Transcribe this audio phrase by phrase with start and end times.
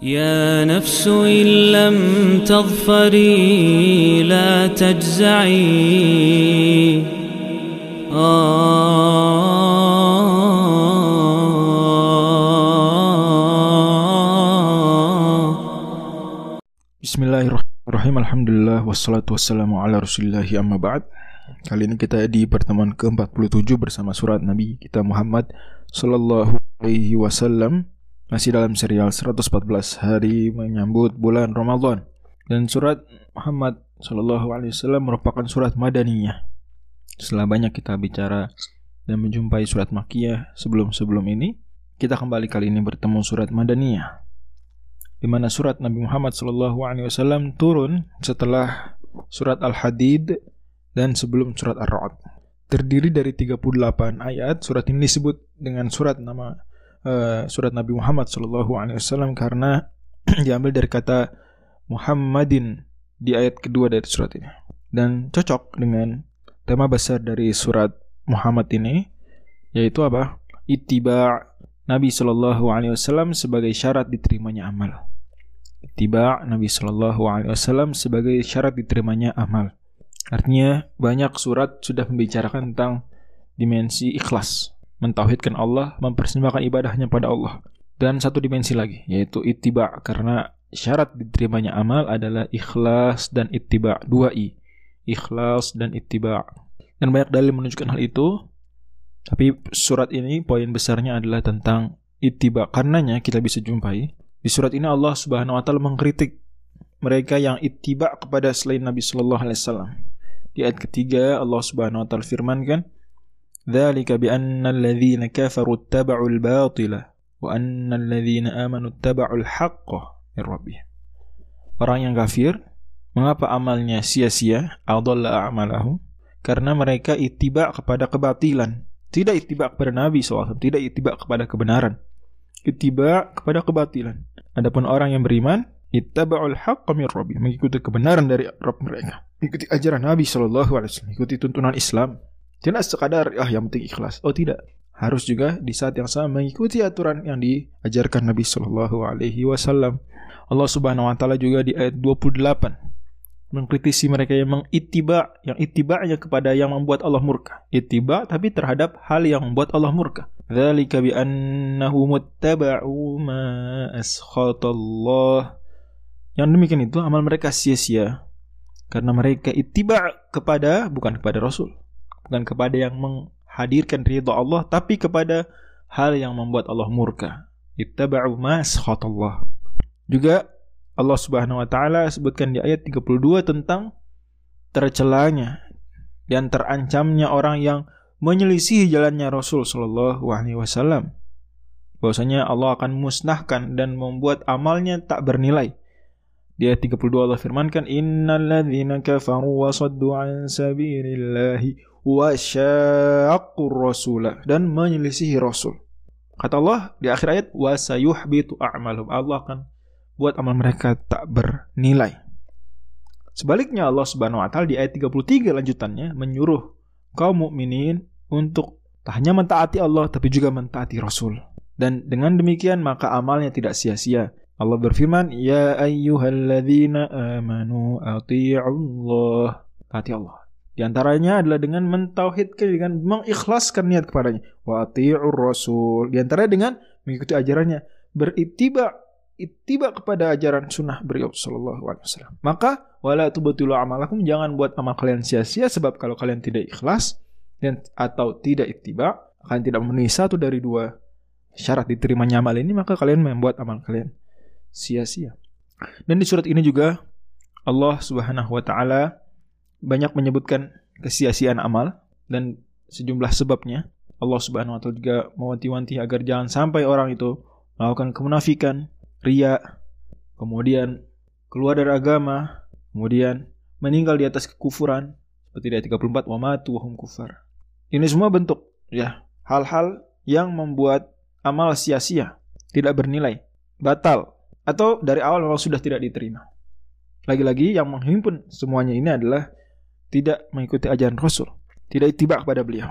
[0.00, 1.96] يا نفس إن لم
[2.48, 5.60] تظفري لا تجزعي.
[17.04, 21.04] بسم الله الرحمن الرحيم الحمد لله والصلاة والسلام على رسول الله أما بعد
[21.68, 25.52] Kali ini kita di pertemuan ke-47 bersama surat Nabi kita Muhammad
[25.92, 27.99] Sallallahu Alaihi Wasallam.
[28.30, 29.66] Masih dalam serial 114
[30.06, 32.06] hari menyambut bulan Ramadan
[32.46, 33.02] Dan surat
[33.34, 36.46] Muhammad Sallallahu alaihi wasallam merupakan surat Madaniyah
[37.18, 38.46] Setelah banyak kita bicara
[39.10, 41.58] dan menjumpai surat Makiyah sebelum-sebelum ini
[41.98, 44.30] Kita kembali kali ini bertemu surat Madaniyah
[45.20, 48.96] di mana surat Nabi Muhammad SAW turun setelah
[49.28, 50.32] surat Al-Hadid
[50.96, 52.16] dan sebelum surat Ar-Ra'd.
[52.72, 53.60] Terdiri dari 38
[54.16, 54.64] ayat.
[54.64, 56.56] Surat ini disebut dengan surat nama
[57.04, 59.88] uh, surat Nabi Muhammad SAW karena
[60.46, 61.32] diambil dari kata
[61.90, 62.86] Muhammadin
[63.20, 64.48] di ayat kedua dari surat ini.
[64.90, 66.24] Dan cocok dengan
[66.66, 67.94] tema besar dari surat
[68.26, 69.06] Muhammad ini
[69.70, 70.38] yaitu apa?
[70.66, 71.50] Ittiba'
[71.90, 75.10] Nabi Shallallahu Alaihi Wasallam sebagai syarat diterimanya amal.
[75.98, 79.74] Tiba Nabi Shallallahu Alaihi Wasallam sebagai syarat diterimanya amal.
[80.30, 83.02] Artinya banyak surat sudah membicarakan tentang
[83.58, 84.70] dimensi ikhlas,
[85.00, 87.64] mentauhidkan Allah, mempersembahkan ibadahnya pada Allah.
[88.00, 94.30] Dan satu dimensi lagi yaitu ittiba karena syarat diterimanya amal adalah ikhlas dan ittiba dua
[94.32, 94.56] i
[95.04, 96.46] ikhlas dan ittiba
[97.02, 98.46] dan banyak dalil menunjukkan hal itu
[99.26, 102.68] tapi surat ini poin besarnya adalah tentang ittiba.
[102.72, 106.40] Karenanya kita bisa jumpai di surat ini Allah Subhanahu wa taala mengkritik
[107.04, 109.92] mereka yang ittiba kepada selain Nabi wasallam.
[110.56, 112.88] Di ayat ketiga Allah Subhanahu wa taala firmankan,
[113.68, 117.00] "Dzalika bi anna alladhina kafaru ittaba'u al-batila
[117.40, 120.00] wa anna alladhina amanu ittaba'u al-haqqa
[120.36, 120.84] min rabbihim."
[121.80, 122.60] Orang yang kafir,
[123.16, 124.80] mengapa amalnya sia-sia?
[124.84, 126.00] Adalla a'malahum
[126.40, 131.98] karena mereka ittiba kepada kebatilan tidak ittiba kepada Nabi SAW, tidak ittiba kepada kebenaran.
[132.62, 134.22] Ittiba kepada kebatilan.
[134.54, 139.26] Adapun orang yang beriman, ittaba'ul haqqa min rabbi, mengikuti kebenaran dari Rabb mereka.
[139.42, 142.22] Mengikuti ajaran Nabi wasallam, mengikuti tuntunan Islam.
[142.60, 144.20] Tidak sekadar ah yang penting ikhlas.
[144.20, 144.60] Oh tidak.
[144.92, 149.96] Harus juga di saat yang sama mengikuti aturan yang diajarkan Nabi sallallahu alaihi wasallam.
[150.50, 152.90] Allah Subhanahu wa taala juga di ayat 28
[153.50, 157.66] mengkritisi mereka yang mengitiba, yang itibanya kepada yang membuat Allah murka.
[157.74, 160.30] Itiba tapi terhadap hal yang membuat Allah murka.
[160.46, 163.42] Dzalika bi annahu muttaba'u ma
[163.94, 165.58] askhatallah.
[166.38, 168.22] Yang demikian itu amal mereka sia-sia
[168.90, 171.74] karena mereka itiba kepada bukan kepada Rasul,
[172.30, 175.50] bukan kepada yang menghadirkan ridha Allah tapi kepada
[175.90, 177.50] hal yang membuat Allah murka.
[177.74, 179.42] Ittaba'u ma askhatallah.
[180.06, 180.46] Juga
[180.94, 183.98] Allah Subhanahu wa taala sebutkan di ayat 32 tentang
[184.70, 185.58] tercelanya
[186.30, 187.90] dan terancamnya orang yang
[188.22, 191.18] menyelisihi jalannya Rasul Shallallahu alaihi wasallam.
[191.98, 195.74] Bahwasanya Allah akan musnahkan dan membuat amalnya tak bernilai.
[196.54, 202.32] Di ayat 32 Allah firmankan innalladzina kafaru wa saddu an sabilillahi wa
[203.56, 205.76] rasulah dan menyelisihi rasul.
[206.40, 208.56] Kata Allah di akhir ayat wa sayuhbitu.
[208.60, 209.58] Allah akan
[210.16, 212.16] buat amal mereka tak bernilai.
[213.36, 216.76] Sebaliknya Allah Subhanahu wa taala di ayat 33 lanjutannya menyuruh
[217.16, 221.40] kaum mukminin untuk tak hanya mentaati Allah tapi juga mentaati Rasul.
[221.76, 224.36] Dan dengan demikian maka amalnya tidak sia-sia.
[224.60, 227.08] Allah berfirman, "Ya ayyuhalladzina
[227.40, 230.39] amanu Allah." Taati Allah.
[230.80, 234.40] Di antaranya adalah dengan mentauhidkan dengan mengikhlaskan niat kepadanya.
[234.64, 236.08] Wa ati'ur rasul.
[236.08, 236.72] Di antaranya dengan
[237.04, 237.84] mengikuti ajarannya,
[238.16, 238.96] beritiba
[239.36, 242.32] ittiba kepada ajaran sunnah beliau sallallahu alaihi wasallam.
[242.40, 247.20] Maka wala tubtilu amalakum jangan buat amal kalian sia-sia sebab kalau kalian tidak ikhlas
[247.60, 250.96] dan atau tidak ittiba kalian tidak memenuhi satu dari dua
[251.52, 254.16] syarat diterimanya amal ini maka kalian membuat amal kalian
[254.72, 255.36] sia-sia.
[256.08, 257.04] Dan di surat ini juga
[257.68, 259.19] Allah Subhanahu wa taala
[259.80, 262.60] banyak menyebutkan kesia-siaan amal dan
[262.92, 263.88] sejumlah sebabnya.
[264.20, 267.40] Allah Subhanahu wa taala juga mewanti-wanti agar jangan sampai orang itu
[267.80, 268.92] melakukan kemunafikan,
[269.24, 269.56] ria,
[270.36, 271.00] kemudian
[271.48, 273.48] keluar dari agama, kemudian
[273.80, 275.16] meninggal di atas kekufuran
[275.50, 277.48] seperti ayat 34 wa matu wa hum kufar.
[277.88, 281.10] Ini semua bentuk ya hal-hal yang membuat
[281.40, 282.36] amal sia-sia,
[282.70, 283.40] tidak bernilai,
[283.80, 284.36] batal
[284.68, 286.44] atau dari awal memang sudah tidak diterima.
[287.24, 289.48] Lagi-lagi yang menghimpun semuanya ini adalah
[290.10, 291.46] tidak mengikuti ajaran Rasul,
[291.88, 292.90] tidak ittiba kepada beliau.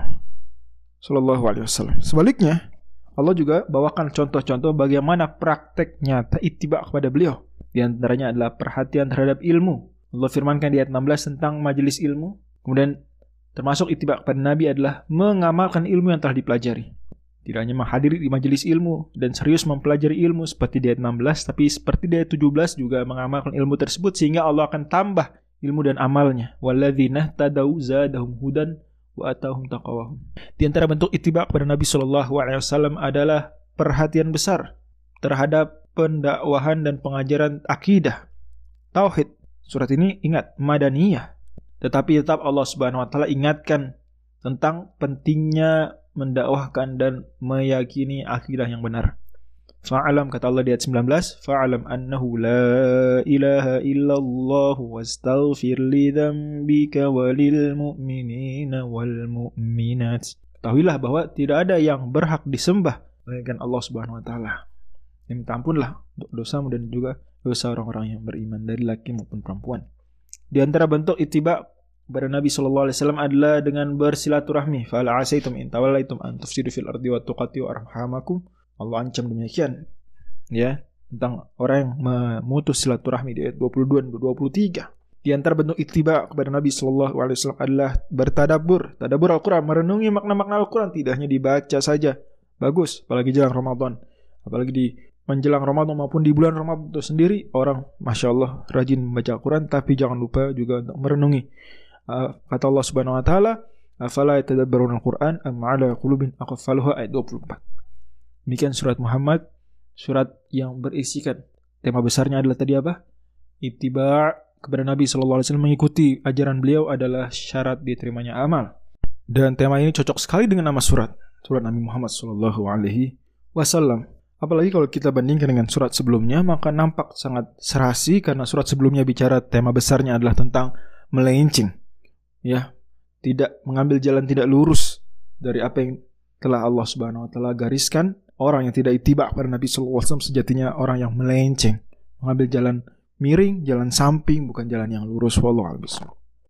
[1.00, 1.96] Sallallahu alaihi wasallam.
[2.04, 2.72] Sebaliknya,
[3.16, 7.44] Allah juga bawakan contoh-contoh bagaimana praktek nyata ittiba kepada beliau.
[7.70, 9.88] Di antaranya adalah perhatian terhadap ilmu.
[10.10, 12.40] Allah firmankan di ayat 16 tentang majelis ilmu.
[12.66, 12.98] Kemudian
[13.54, 16.96] termasuk ittiba kepada Nabi adalah mengamalkan ilmu yang telah dipelajari.
[17.40, 21.64] Tidak hanya menghadiri di majelis ilmu dan serius mempelajari ilmu seperti di ayat 16, tapi
[21.72, 26.56] seperti di ayat 17 juga mengamalkan ilmu tersebut sehingga Allah akan tambah ilmu dan amalnya.
[26.60, 28.80] Walladzina tadau zadahum hudan
[29.16, 30.18] wa atahum taqawahum.
[30.56, 34.76] Di antara bentuk ittiba kepada Nabi Shallallahu alaihi wasallam adalah perhatian besar
[35.20, 38.28] terhadap pendakwahan dan pengajaran akidah
[38.96, 39.30] tauhid.
[39.64, 41.36] Surat ini ingat madaniyah.
[41.80, 43.96] Tetapi tetap Allah Subhanahu wa taala ingatkan
[44.40, 49.16] tentang pentingnya mendakwahkan dan meyakini akidah yang benar.
[49.80, 57.72] Fa'alam kata Allah di ayat 19, fa'alam annahu la ilaha illallah wastaghfir li dzambika walil
[57.74, 60.36] mu'minina wal mu'minat.
[60.60, 64.52] Ketahuilah bahwa tidak ada yang berhak disembah melainkan Allah Subhanahu wa taala.
[65.24, 65.96] Dan minta ampunlah
[66.28, 69.88] dosamu dan juga dosa orang-orang yang beriman dari laki maupun perempuan.
[70.50, 71.64] Di antara bentuk ittiba
[72.10, 74.90] kepada Nabi Shallallahu Alaihi Wasallam adalah dengan bersilaturahmi.
[74.90, 78.42] Fala asaitum in tawallaitum an tufsidu fil ardi wa tuqatiu arhamakum.
[78.80, 79.84] Allah ancam demikian.
[80.48, 80.82] Ya,
[81.12, 84.08] tentang orang yang memutus silaturahmi di ayat 22 dan
[84.88, 85.20] 23.
[85.20, 90.64] Di antara bentuk ittiba kepada Nabi Shallallahu Alaihi Wasallam adalah bertadabur, tadabur Al-Quran, merenungi makna-makna
[90.64, 92.16] Al-Quran, tidak hanya dibaca saja.
[92.56, 94.00] Bagus, apalagi jelang Ramadan,
[94.48, 94.86] apalagi di
[95.28, 99.62] menjelang Ramadan maupun di bulan Ramadan itu sendiri orang masya Allah rajin membaca Al-Quran.
[99.68, 101.42] Tapi jangan lupa juga untuk merenungi.
[102.10, 103.52] Uh, kata Allah Subhanahu wa taala
[104.00, 107.69] afala yatadabbaruna al-Qur'an am 'ala qulubin aqfaluha ayat 24
[108.44, 109.46] demikian surat Muhammad
[109.96, 111.42] surat yang berisikan
[111.84, 113.04] tema besarnya adalah tadi apa
[113.60, 118.76] ittiba kepada Nabi wasallam mengikuti ajaran beliau adalah syarat diterimanya amal
[119.24, 121.12] dan tema ini cocok sekali dengan nama surat
[121.44, 123.16] surat Nabi Muhammad sallallahu alaihi
[124.40, 129.44] Apalagi kalau kita bandingkan dengan surat sebelumnya, maka nampak sangat serasi karena surat sebelumnya bicara
[129.44, 130.72] tema besarnya adalah tentang
[131.12, 131.76] melenceng.
[132.40, 132.72] Ya,
[133.20, 135.04] tidak mengambil jalan tidak lurus
[135.36, 136.00] dari apa yang
[136.40, 138.16] telah Allah Subhanahu wa taala gariskan.
[138.40, 141.76] Orang yang tidak itibak pada Nabi wasallam sejatinya orang yang melenceng,
[142.24, 142.76] mengambil jalan
[143.20, 145.36] miring, jalan samping bukan jalan yang lurus.
[145.36, 145.76] Wallahu